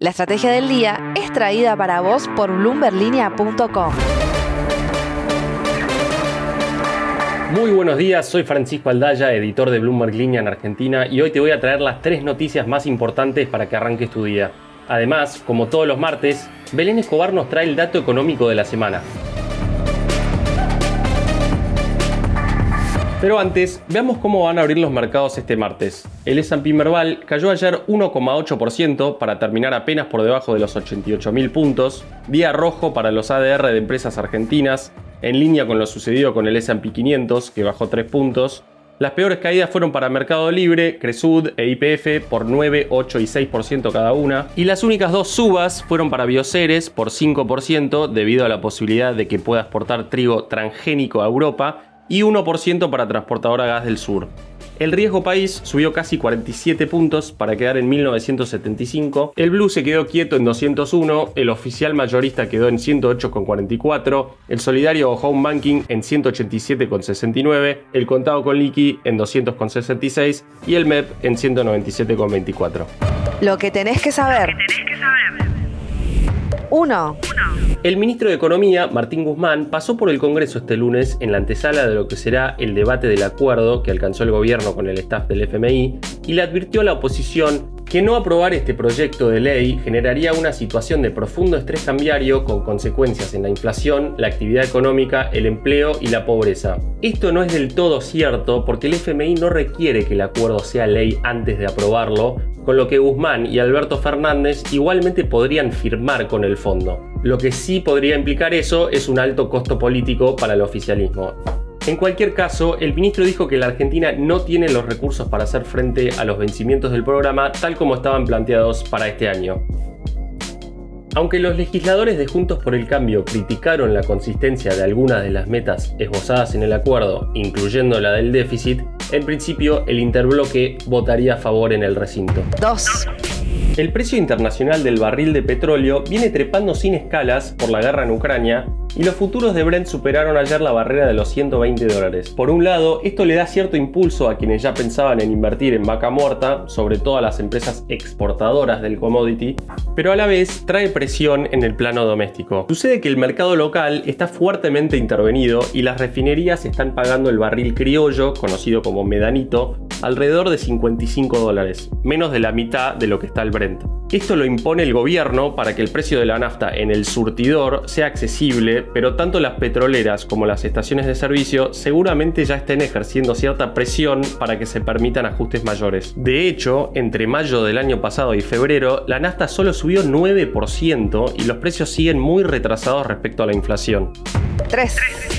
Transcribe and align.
La 0.00 0.10
estrategia 0.10 0.52
del 0.52 0.68
día 0.68 1.12
es 1.16 1.32
traída 1.32 1.74
para 1.74 2.00
vos 2.00 2.28
por 2.36 2.56
bloomberlinia.com. 2.56 3.92
Muy 7.52 7.72
buenos 7.72 7.98
días, 7.98 8.28
soy 8.28 8.44
Francisco 8.44 8.90
Aldaya, 8.90 9.32
editor 9.32 9.70
de 9.70 9.80
Bloomberg 9.80 10.14
Línea 10.14 10.40
en 10.40 10.46
Argentina 10.46 11.08
y 11.08 11.20
hoy 11.20 11.32
te 11.32 11.40
voy 11.40 11.50
a 11.50 11.58
traer 11.58 11.80
las 11.80 12.00
tres 12.00 12.22
noticias 12.22 12.68
más 12.68 12.86
importantes 12.86 13.48
para 13.48 13.68
que 13.68 13.74
arranques 13.74 14.08
tu 14.08 14.22
día. 14.22 14.52
Además, 14.86 15.42
como 15.44 15.66
todos 15.66 15.88
los 15.88 15.98
martes, 15.98 16.48
Belén 16.70 17.00
Escobar 17.00 17.32
nos 17.32 17.48
trae 17.48 17.64
el 17.64 17.74
dato 17.74 17.98
económico 17.98 18.48
de 18.48 18.54
la 18.54 18.64
semana. 18.64 19.02
Pero 23.20 23.40
antes, 23.40 23.82
veamos 23.88 24.18
cómo 24.18 24.44
van 24.44 24.58
a 24.58 24.60
abrir 24.60 24.78
los 24.78 24.92
mercados 24.92 25.38
este 25.38 25.56
martes. 25.56 26.08
El 26.24 26.38
S&P 26.38 26.72
Merval 26.72 27.18
cayó 27.26 27.50
ayer 27.50 27.80
1,8% 27.88 29.18
para 29.18 29.40
terminar 29.40 29.74
apenas 29.74 30.06
por 30.06 30.22
debajo 30.22 30.54
de 30.54 30.60
los 30.60 30.76
88.000 30.76 31.50
puntos, 31.50 32.04
día 32.28 32.52
rojo 32.52 32.94
para 32.94 33.10
los 33.10 33.32
ADR 33.32 33.66
de 33.66 33.78
empresas 33.78 34.18
argentinas, 34.18 34.92
en 35.20 35.40
línea 35.40 35.66
con 35.66 35.80
lo 35.80 35.86
sucedido 35.86 36.32
con 36.32 36.46
el 36.46 36.54
S&P 36.56 36.92
500, 36.92 37.50
que 37.50 37.64
bajó 37.64 37.88
3 37.88 38.08
puntos. 38.08 38.62
Las 39.00 39.12
peores 39.12 39.38
caídas 39.38 39.70
fueron 39.70 39.90
para 39.90 40.08
Mercado 40.08 40.50
Libre, 40.52 40.98
Cresud 41.00 41.50
e 41.56 41.66
IPF 41.68 42.24
por 42.28 42.44
9, 42.46 42.86
8 42.90 43.20
y 43.20 43.24
6% 43.24 43.92
cada 43.92 44.12
una. 44.12 44.46
Y 44.54 44.64
las 44.64 44.84
únicas 44.84 45.10
dos 45.10 45.28
subas 45.28 45.84
fueron 45.84 46.10
para 46.10 46.24
Bioceres 46.24 46.90
por 46.90 47.10
5% 47.10 48.08
debido 48.08 48.44
a 48.44 48.48
la 48.48 48.60
posibilidad 48.60 49.14
de 49.14 49.28
que 49.28 49.38
pueda 49.38 49.62
exportar 49.62 50.10
trigo 50.10 50.44
transgénico 50.44 51.22
a 51.22 51.26
Europa 51.26 51.87
y 52.08 52.22
1% 52.22 52.90
para 52.90 53.06
Transportadora 53.08 53.66
Gas 53.66 53.84
del 53.84 53.98
Sur. 53.98 54.28
El 54.78 54.92
riesgo 54.92 55.24
país 55.24 55.60
subió 55.64 55.92
casi 55.92 56.18
47 56.18 56.86
puntos 56.86 57.32
para 57.32 57.56
quedar 57.56 57.76
en 57.78 57.88
1975. 57.88 59.32
El 59.34 59.50
blue 59.50 59.68
se 59.68 59.82
quedó 59.82 60.06
quieto 60.06 60.36
en 60.36 60.44
201, 60.44 61.32
el 61.34 61.50
oficial 61.50 61.94
mayorista 61.94 62.48
quedó 62.48 62.68
en 62.68 62.78
108,44, 62.78 64.28
el 64.48 64.60
solidario 64.60 65.10
o 65.10 65.14
home 65.14 65.42
banking 65.42 65.82
en 65.88 66.02
187,69, 66.02 67.78
el 67.92 68.06
contado 68.06 68.44
con 68.44 68.56
liqui 68.56 69.00
en 69.02 69.18
200,66 69.18 70.44
y 70.68 70.76
el 70.76 70.86
MEP 70.86 71.24
en 71.24 71.34
197,24. 71.34 72.84
Lo 73.40 73.58
que 73.58 73.72
tenés 73.72 74.00
que 74.00 74.12
saber. 74.12 74.54
1. 76.70 77.16
El 77.84 77.96
ministro 77.96 78.28
de 78.28 78.34
Economía, 78.34 78.88
Martín 78.88 79.22
Guzmán, 79.22 79.66
pasó 79.66 79.96
por 79.96 80.10
el 80.10 80.18
Congreso 80.18 80.58
este 80.58 80.76
lunes 80.76 81.16
en 81.20 81.30
la 81.30 81.38
antesala 81.38 81.86
de 81.86 81.94
lo 81.94 82.08
que 82.08 82.16
será 82.16 82.56
el 82.58 82.74
debate 82.74 83.06
del 83.06 83.22
acuerdo 83.22 83.84
que 83.84 83.92
alcanzó 83.92 84.24
el 84.24 84.32
gobierno 84.32 84.74
con 84.74 84.88
el 84.88 84.98
staff 84.98 85.28
del 85.28 85.42
FMI 85.42 86.00
y 86.26 86.32
le 86.32 86.42
advirtió 86.42 86.80
a 86.80 86.84
la 86.84 86.94
oposición 86.94 87.77
que 87.88 88.02
no 88.02 88.16
aprobar 88.16 88.52
este 88.52 88.74
proyecto 88.74 89.30
de 89.30 89.40
ley 89.40 89.80
generaría 89.82 90.34
una 90.34 90.52
situación 90.52 91.00
de 91.00 91.10
profundo 91.10 91.56
estrés 91.56 91.84
cambiario 91.84 92.44
con 92.44 92.62
consecuencias 92.62 93.32
en 93.32 93.42
la 93.42 93.48
inflación, 93.48 94.14
la 94.18 94.26
actividad 94.26 94.64
económica, 94.64 95.30
el 95.32 95.46
empleo 95.46 95.92
y 96.00 96.08
la 96.08 96.26
pobreza. 96.26 96.78
Esto 97.00 97.32
no 97.32 97.42
es 97.42 97.52
del 97.52 97.74
todo 97.74 98.02
cierto 98.02 98.66
porque 98.66 98.88
el 98.88 98.94
FMI 98.94 99.36
no 99.36 99.48
requiere 99.48 100.04
que 100.04 100.14
el 100.14 100.20
acuerdo 100.20 100.58
sea 100.58 100.86
ley 100.86 101.18
antes 101.22 101.58
de 101.58 101.66
aprobarlo, 101.66 102.36
con 102.66 102.76
lo 102.76 102.88
que 102.88 102.98
Guzmán 102.98 103.46
y 103.46 103.58
Alberto 103.58 103.96
Fernández 103.96 104.62
igualmente 104.70 105.24
podrían 105.24 105.72
firmar 105.72 106.28
con 106.28 106.44
el 106.44 106.58
fondo. 106.58 107.00
Lo 107.22 107.38
que 107.38 107.52
sí 107.52 107.80
podría 107.80 108.16
implicar 108.16 108.52
eso 108.52 108.90
es 108.90 109.08
un 109.08 109.18
alto 109.18 109.48
costo 109.48 109.78
político 109.78 110.36
para 110.36 110.52
el 110.52 110.60
oficialismo. 110.60 111.57
En 111.88 111.96
cualquier 111.96 112.34
caso, 112.34 112.78
el 112.78 112.92
ministro 112.92 113.24
dijo 113.24 113.48
que 113.48 113.56
la 113.56 113.68
Argentina 113.68 114.12
no 114.12 114.42
tiene 114.42 114.68
los 114.68 114.84
recursos 114.84 115.26
para 115.28 115.44
hacer 115.44 115.64
frente 115.64 116.10
a 116.18 116.26
los 116.26 116.36
vencimientos 116.36 116.92
del 116.92 117.02
programa 117.02 117.50
tal 117.50 117.76
como 117.76 117.94
estaban 117.94 118.26
planteados 118.26 118.84
para 118.84 119.08
este 119.08 119.26
año. 119.26 119.66
Aunque 121.14 121.38
los 121.38 121.56
legisladores 121.56 122.18
de 122.18 122.26
Juntos 122.26 122.62
por 122.62 122.74
el 122.74 122.86
Cambio 122.86 123.24
criticaron 123.24 123.94
la 123.94 124.02
consistencia 124.02 124.76
de 124.76 124.84
algunas 124.84 125.22
de 125.22 125.30
las 125.30 125.48
metas 125.48 125.96
esbozadas 125.98 126.54
en 126.54 126.62
el 126.62 126.74
acuerdo, 126.74 127.30
incluyendo 127.32 127.98
la 128.02 128.12
del 128.12 128.32
déficit, 128.32 128.82
en 129.10 129.24
principio 129.24 129.86
el 129.86 129.98
interbloque 129.98 130.76
votaría 130.84 131.34
a 131.34 131.36
favor 131.38 131.72
en 131.72 131.82
el 131.84 131.96
recinto. 131.96 132.44
2. 132.60 133.37
El 133.78 133.92
precio 133.92 134.18
internacional 134.18 134.82
del 134.82 134.98
barril 134.98 135.32
de 135.32 135.40
petróleo 135.40 136.02
viene 136.02 136.30
trepando 136.30 136.74
sin 136.74 136.94
escalas 136.94 137.54
por 137.56 137.70
la 137.70 137.80
guerra 137.80 138.02
en 138.02 138.10
Ucrania 138.10 138.66
y 138.96 139.04
los 139.04 139.14
futuros 139.14 139.54
de 139.54 139.62
Brent 139.62 139.86
superaron 139.86 140.36
ayer 140.36 140.60
la 140.60 140.72
barrera 140.72 141.06
de 141.06 141.14
los 141.14 141.28
120 141.28 141.86
dólares. 141.86 142.30
Por 142.30 142.50
un 142.50 142.64
lado, 142.64 143.00
esto 143.04 143.24
le 143.24 143.36
da 143.36 143.46
cierto 143.46 143.76
impulso 143.76 144.28
a 144.28 144.36
quienes 144.36 144.62
ya 144.62 144.74
pensaban 144.74 145.20
en 145.20 145.30
invertir 145.30 145.74
en 145.74 145.84
vaca 145.84 146.10
muerta, 146.10 146.64
sobre 146.66 146.98
todo 146.98 147.18
a 147.18 147.20
las 147.20 147.38
empresas 147.38 147.84
exportadoras 147.88 148.82
del 148.82 148.98
commodity, 148.98 149.54
pero 149.94 150.10
a 150.10 150.16
la 150.16 150.26
vez 150.26 150.64
trae 150.66 150.88
presión 150.88 151.48
en 151.52 151.62
el 151.62 151.76
plano 151.76 152.04
doméstico. 152.04 152.66
Sucede 152.68 153.00
que 153.00 153.06
el 153.06 153.16
mercado 153.16 153.54
local 153.54 154.02
está 154.06 154.26
fuertemente 154.26 154.96
intervenido 154.96 155.60
y 155.72 155.82
las 155.82 156.00
refinerías 156.00 156.64
están 156.64 156.96
pagando 156.96 157.30
el 157.30 157.38
barril 157.38 157.74
criollo, 157.74 158.34
conocido 158.34 158.82
como 158.82 159.04
medanito, 159.04 159.76
alrededor 160.02 160.50
de 160.50 160.58
55 160.58 161.38
dólares, 161.38 161.90
menos 162.02 162.32
de 162.32 162.40
la 162.40 162.52
mitad 162.52 162.94
de 162.94 163.06
lo 163.06 163.18
que 163.18 163.26
está 163.26 163.42
el 163.42 163.50
Brent. 163.50 163.82
Esto 164.10 164.36
lo 164.36 164.46
impone 164.46 164.84
el 164.84 164.94
gobierno 164.94 165.54
para 165.54 165.76
que 165.76 165.82
el 165.82 165.90
precio 165.90 166.18
de 166.18 166.24
la 166.24 166.38
nafta 166.38 166.74
en 166.74 166.90
el 166.90 167.04
surtidor 167.04 167.82
sea 167.84 168.06
accesible, 168.06 168.82
pero 168.82 169.16
tanto 169.16 169.38
las 169.38 169.58
petroleras 169.58 170.24
como 170.24 170.46
las 170.46 170.64
estaciones 170.64 171.04
de 171.06 171.14
servicio 171.14 171.74
seguramente 171.74 172.44
ya 172.46 172.56
estén 172.56 172.80
ejerciendo 172.80 173.34
cierta 173.34 173.74
presión 173.74 174.22
para 174.38 174.58
que 174.58 174.64
se 174.64 174.80
permitan 174.80 175.26
ajustes 175.26 175.62
mayores. 175.62 176.14
De 176.16 176.48
hecho, 176.48 176.90
entre 176.94 177.26
mayo 177.26 177.62
del 177.64 177.76
año 177.76 178.00
pasado 178.00 178.34
y 178.34 178.40
febrero, 178.40 179.04
la 179.06 179.20
nafta 179.20 179.46
solo 179.46 179.74
subió 179.74 180.02
9% 180.02 181.34
y 181.36 181.44
los 181.44 181.58
precios 181.58 181.90
siguen 181.90 182.18
muy 182.18 182.44
retrasados 182.44 183.06
respecto 183.06 183.42
a 183.42 183.46
la 183.46 183.54
inflación. 183.54 184.12
3. 184.70 185.37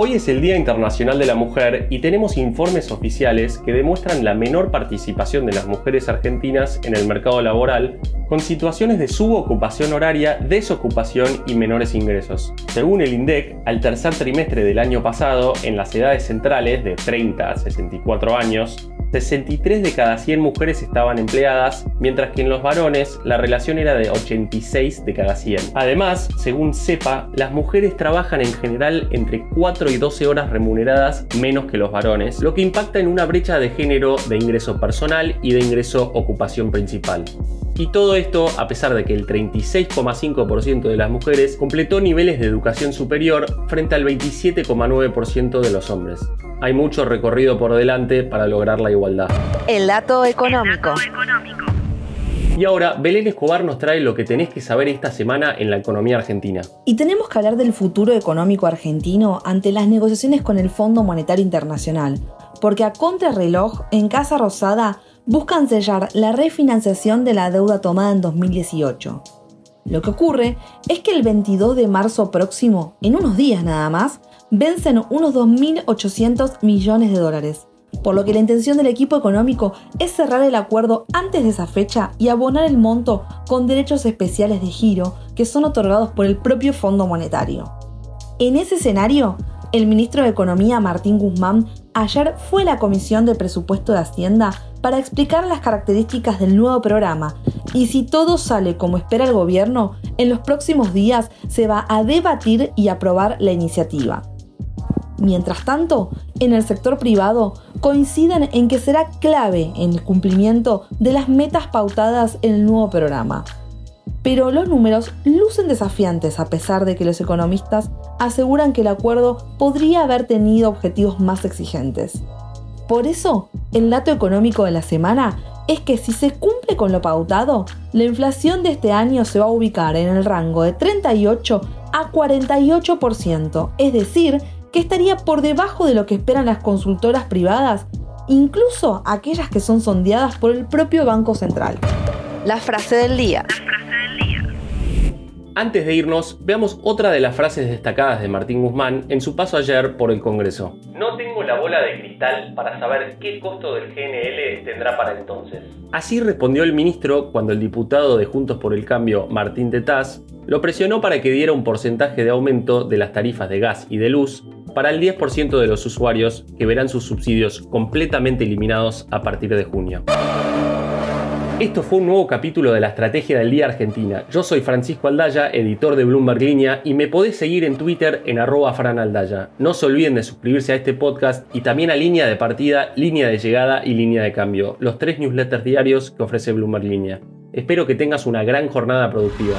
Hoy 0.00 0.12
es 0.12 0.28
el 0.28 0.40
Día 0.40 0.56
Internacional 0.56 1.18
de 1.18 1.26
la 1.26 1.34
Mujer 1.34 1.88
y 1.90 1.98
tenemos 1.98 2.36
informes 2.36 2.92
oficiales 2.92 3.58
que 3.58 3.72
demuestran 3.72 4.24
la 4.24 4.32
menor 4.32 4.70
participación 4.70 5.44
de 5.44 5.54
las 5.54 5.66
mujeres 5.66 6.08
argentinas 6.08 6.78
en 6.84 6.94
el 6.94 7.08
mercado 7.08 7.42
laboral, 7.42 7.98
con 8.28 8.38
situaciones 8.38 9.00
de 9.00 9.08
subocupación 9.08 9.92
horaria, 9.92 10.38
desocupación 10.38 11.42
y 11.48 11.56
menores 11.56 11.96
ingresos. 11.96 12.54
Según 12.68 13.02
el 13.02 13.12
INDEC, 13.12 13.56
al 13.64 13.80
tercer 13.80 14.14
trimestre 14.14 14.62
del 14.62 14.78
año 14.78 15.02
pasado, 15.02 15.54
en 15.64 15.76
las 15.76 15.92
edades 15.96 16.22
centrales 16.22 16.84
de 16.84 16.94
30 16.94 17.50
a 17.50 17.56
64 17.56 18.36
años, 18.36 18.92
63 19.12 19.82
de 19.82 19.92
cada 19.92 20.18
100 20.18 20.40
mujeres 20.40 20.82
estaban 20.82 21.18
empleadas, 21.18 21.86
mientras 21.98 22.32
que 22.32 22.42
en 22.42 22.48
los 22.48 22.62
varones 22.62 23.18
la 23.24 23.36
relación 23.36 23.78
era 23.78 23.94
de 23.94 24.10
86 24.10 25.04
de 25.04 25.14
cada 25.14 25.34
100. 25.34 25.60
Además, 25.74 26.28
según 26.38 26.74
CEPA, 26.74 27.28
las 27.34 27.52
mujeres 27.52 27.96
trabajan 27.96 28.40
en 28.40 28.52
general 28.52 29.08
entre 29.12 29.44
4 29.54 29.90
y 29.90 29.96
12 29.96 30.26
horas 30.26 30.50
remuneradas 30.50 31.26
menos 31.38 31.66
que 31.66 31.78
los 31.78 31.90
varones, 31.90 32.40
lo 32.40 32.54
que 32.54 32.62
impacta 32.62 32.98
en 32.98 33.08
una 33.08 33.24
brecha 33.24 33.58
de 33.58 33.70
género 33.70 34.16
de 34.28 34.36
ingreso 34.36 34.78
personal 34.78 35.36
y 35.42 35.52
de 35.52 35.60
ingreso 35.60 36.10
ocupación 36.14 36.70
principal. 36.70 37.24
Y 37.78 37.86
todo 37.92 38.16
esto 38.16 38.48
a 38.58 38.66
pesar 38.66 38.92
de 38.92 39.04
que 39.04 39.14
el 39.14 39.24
36,5% 39.24 40.82
de 40.82 40.96
las 40.96 41.10
mujeres 41.10 41.56
completó 41.56 42.00
niveles 42.00 42.40
de 42.40 42.46
educación 42.46 42.92
superior 42.92 43.46
frente 43.68 43.94
al 43.94 44.04
27,9% 44.04 45.60
de 45.60 45.70
los 45.70 45.88
hombres. 45.88 46.20
Hay 46.60 46.72
mucho 46.72 47.04
recorrido 47.04 47.56
por 47.56 47.72
delante 47.74 48.24
para 48.24 48.48
lograr 48.48 48.80
la 48.80 48.90
igualdad. 48.90 48.97
El 49.66 49.86
dato 49.86 50.24
económico. 50.24 50.94
Y 52.58 52.64
ahora, 52.64 52.94
Belén 52.94 53.28
Escobar 53.28 53.62
nos 53.62 53.78
trae 53.78 54.00
lo 54.00 54.16
que 54.16 54.24
tenés 54.24 54.48
que 54.48 54.60
saber 54.60 54.88
esta 54.88 55.12
semana 55.12 55.54
en 55.56 55.70
la 55.70 55.76
economía 55.76 56.16
argentina. 56.16 56.62
Y 56.84 56.96
tenemos 56.96 57.28
que 57.28 57.38
hablar 57.38 57.56
del 57.56 57.72
futuro 57.72 58.12
económico 58.12 58.66
argentino 58.66 59.38
ante 59.44 59.70
las 59.70 59.86
negociaciones 59.86 60.42
con 60.42 60.58
el 60.58 60.68
Fondo 60.68 61.04
Monetario 61.04 61.44
Internacional, 61.44 62.18
porque 62.60 62.82
a 62.82 62.92
contrarreloj, 62.92 63.82
en 63.92 64.08
Casa 64.08 64.38
Rosada, 64.38 64.98
buscan 65.24 65.68
sellar 65.68 66.08
la 66.14 66.32
refinanciación 66.32 67.24
de 67.24 67.34
la 67.34 67.52
deuda 67.52 67.80
tomada 67.80 68.10
en 68.10 68.22
2018. 68.22 69.22
Lo 69.84 70.02
que 70.02 70.10
ocurre 70.10 70.58
es 70.88 70.98
que 70.98 71.12
el 71.12 71.22
22 71.22 71.76
de 71.76 71.86
marzo 71.86 72.32
próximo, 72.32 72.96
en 73.02 73.14
unos 73.14 73.36
días 73.36 73.62
nada 73.62 73.88
más, 73.88 74.20
vencen 74.50 75.00
unos 75.10 75.32
2.800 75.32 76.58
millones 76.62 77.12
de 77.12 77.18
dólares, 77.20 77.67
por 78.02 78.14
lo 78.14 78.24
que 78.24 78.32
la 78.32 78.38
intención 78.38 78.76
del 78.76 78.86
equipo 78.86 79.16
económico 79.16 79.72
es 79.98 80.12
cerrar 80.12 80.42
el 80.42 80.54
acuerdo 80.54 81.06
antes 81.12 81.42
de 81.42 81.50
esa 81.50 81.66
fecha 81.66 82.12
y 82.18 82.28
abonar 82.28 82.64
el 82.64 82.78
monto 82.78 83.24
con 83.48 83.66
derechos 83.66 84.06
especiales 84.06 84.60
de 84.60 84.68
giro 84.68 85.14
que 85.34 85.44
son 85.44 85.64
otorgados 85.64 86.10
por 86.10 86.26
el 86.26 86.36
propio 86.36 86.72
Fondo 86.72 87.06
Monetario. 87.06 87.72
En 88.38 88.56
ese 88.56 88.76
escenario, 88.76 89.36
el 89.72 89.86
ministro 89.86 90.22
de 90.22 90.30
Economía 90.30 90.80
Martín 90.80 91.18
Guzmán 91.18 91.66
ayer 91.92 92.34
fue 92.50 92.62
a 92.62 92.64
la 92.64 92.78
Comisión 92.78 93.26
de 93.26 93.34
Presupuesto 93.34 93.92
de 93.92 93.98
Hacienda 93.98 94.52
para 94.80 94.98
explicar 94.98 95.46
las 95.46 95.60
características 95.60 96.38
del 96.38 96.56
nuevo 96.56 96.80
programa 96.80 97.34
y 97.74 97.88
si 97.88 98.04
todo 98.04 98.38
sale 98.38 98.76
como 98.76 98.96
espera 98.96 99.24
el 99.24 99.32
gobierno, 99.32 99.92
en 100.16 100.30
los 100.30 100.38
próximos 100.38 100.94
días 100.94 101.30
se 101.48 101.66
va 101.66 101.84
a 101.88 102.04
debatir 102.04 102.72
y 102.76 102.88
aprobar 102.88 103.36
la 103.40 103.52
iniciativa. 103.52 104.22
Mientras 105.18 105.64
tanto, 105.64 106.10
en 106.40 106.52
el 106.52 106.64
sector 106.64 106.98
privado 106.98 107.54
coinciden 107.80 108.48
en 108.52 108.68
que 108.68 108.78
será 108.78 109.10
clave 109.20 109.72
en 109.76 109.92
el 109.92 110.02
cumplimiento 110.02 110.86
de 110.98 111.12
las 111.12 111.28
metas 111.28 111.66
pautadas 111.68 112.38
en 112.42 112.54
el 112.54 112.66
nuevo 112.66 112.90
programa. 112.90 113.44
pero 114.22 114.50
los 114.50 114.68
números 114.68 115.12
lucen 115.24 115.68
desafiantes 115.68 116.38
a 116.40 116.46
pesar 116.50 116.84
de 116.84 116.96
que 116.96 117.04
los 117.04 117.20
economistas 117.20 117.90
aseguran 118.18 118.72
que 118.72 118.82
el 118.82 118.88
acuerdo 118.88 119.46
podría 119.58 120.02
haber 120.02 120.26
tenido 120.26 120.68
objetivos 120.68 121.20
más 121.20 121.44
exigentes. 121.44 122.20
Por 122.88 123.06
eso, 123.06 123.48
el 123.72 123.90
dato 123.90 124.10
económico 124.10 124.64
de 124.64 124.72
la 124.72 124.82
semana 124.82 125.38
es 125.68 125.80
que 125.80 125.98
si 125.98 126.12
se 126.12 126.32
cumple 126.32 126.76
con 126.76 126.90
lo 126.90 127.00
pautado, 127.00 127.66
la 127.92 128.04
inflación 128.04 128.62
de 128.62 128.70
este 128.70 128.92
año 128.92 129.24
se 129.24 129.38
va 129.38 129.44
a 129.46 129.50
ubicar 129.50 129.94
en 129.96 130.08
el 130.08 130.24
rango 130.24 130.62
de 130.62 130.72
38 130.72 131.60
a 131.92 132.10
48%, 132.10 133.70
es 133.78 133.92
decir, 133.92 134.42
que 134.72 134.80
estaría 134.80 135.16
por 135.16 135.42
debajo 135.42 135.86
de 135.86 135.94
lo 135.94 136.06
que 136.06 136.14
esperan 136.14 136.46
las 136.46 136.58
consultoras 136.58 137.24
privadas, 137.24 137.86
incluso 138.28 139.02
aquellas 139.06 139.48
que 139.48 139.60
son 139.60 139.80
sondeadas 139.80 140.36
por 140.36 140.52
el 140.52 140.66
propio 140.66 141.04
Banco 141.04 141.34
Central. 141.34 141.78
La 142.44 142.58
frase 142.58 142.96
del 142.96 143.16
día. 143.16 143.44
Antes 145.54 145.86
de 145.86 145.92
irnos, 145.92 146.38
veamos 146.44 146.78
otra 146.84 147.10
de 147.10 147.18
las 147.18 147.34
frases 147.34 147.68
destacadas 147.68 148.22
de 148.22 148.28
Martín 148.28 148.62
Guzmán 148.62 149.06
en 149.08 149.20
su 149.20 149.34
paso 149.34 149.56
ayer 149.56 149.96
por 149.96 150.12
el 150.12 150.20
Congreso. 150.20 150.76
No 150.94 151.16
tengo 151.16 151.42
la 151.42 151.58
bola 151.58 151.80
de 151.82 151.98
cristal 151.98 152.54
para 152.54 152.78
saber 152.78 153.16
qué 153.18 153.40
costo 153.40 153.74
del 153.74 153.92
GNL 153.92 154.64
tendrá 154.64 154.96
para 154.96 155.18
entonces. 155.18 155.64
Así 155.90 156.20
respondió 156.20 156.62
el 156.62 156.74
ministro 156.74 157.32
cuando 157.32 157.52
el 157.52 157.58
diputado 157.58 158.16
de 158.16 158.26
Juntos 158.26 158.58
por 158.58 158.72
el 158.72 158.84
Cambio, 158.84 159.26
Martín 159.26 159.72
Tetaz, 159.72 160.22
lo 160.46 160.60
presionó 160.60 161.00
para 161.00 161.20
que 161.20 161.32
diera 161.32 161.50
un 161.52 161.64
porcentaje 161.64 162.22
de 162.22 162.30
aumento 162.30 162.84
de 162.84 162.96
las 162.96 163.12
tarifas 163.12 163.48
de 163.48 163.58
gas 163.58 163.88
y 163.90 163.96
de 163.96 164.10
luz 164.10 164.44
para 164.78 164.90
el 164.90 165.00
10% 165.00 165.58
de 165.58 165.66
los 165.66 165.84
usuarios 165.86 166.44
que 166.56 166.64
verán 166.64 166.88
sus 166.88 167.02
subsidios 167.02 167.62
completamente 167.62 168.44
eliminados 168.44 169.08
a 169.10 169.22
partir 169.22 169.52
de 169.56 169.64
junio. 169.64 170.04
Esto 171.58 171.82
fue 171.82 171.98
un 171.98 172.06
nuevo 172.06 172.28
capítulo 172.28 172.72
de 172.72 172.78
la 172.78 172.86
Estrategia 172.86 173.40
del 173.40 173.50
Día 173.50 173.66
Argentina. 173.66 174.22
Yo 174.30 174.44
soy 174.44 174.60
Francisco 174.60 175.08
Aldaya, 175.08 175.50
editor 175.50 175.96
de 175.96 176.04
Bloomberg 176.04 176.40
Línea, 176.40 176.80
y 176.84 176.94
me 176.94 177.08
podés 177.08 177.36
seguir 177.36 177.64
en 177.64 177.76
Twitter 177.76 178.22
en 178.24 178.38
arroba 178.38 178.72
franaldaya. 178.72 179.50
No 179.58 179.74
se 179.74 179.86
olviden 179.86 180.14
de 180.14 180.22
suscribirse 180.22 180.72
a 180.72 180.76
este 180.76 180.94
podcast 180.94 181.52
y 181.52 181.62
también 181.62 181.90
a 181.90 181.96
Línea 181.96 182.28
de 182.28 182.36
Partida, 182.36 182.92
Línea 182.94 183.26
de 183.26 183.38
Llegada 183.38 183.84
y 183.84 183.94
Línea 183.94 184.22
de 184.22 184.30
Cambio, 184.30 184.76
los 184.78 185.00
tres 185.00 185.18
newsletters 185.18 185.64
diarios 185.64 186.12
que 186.12 186.22
ofrece 186.22 186.52
Bloomberg 186.52 186.84
Línea. 186.84 187.18
Espero 187.52 187.84
que 187.84 187.96
tengas 187.96 188.26
una 188.26 188.44
gran 188.44 188.68
jornada 188.68 189.10
productiva. 189.10 189.58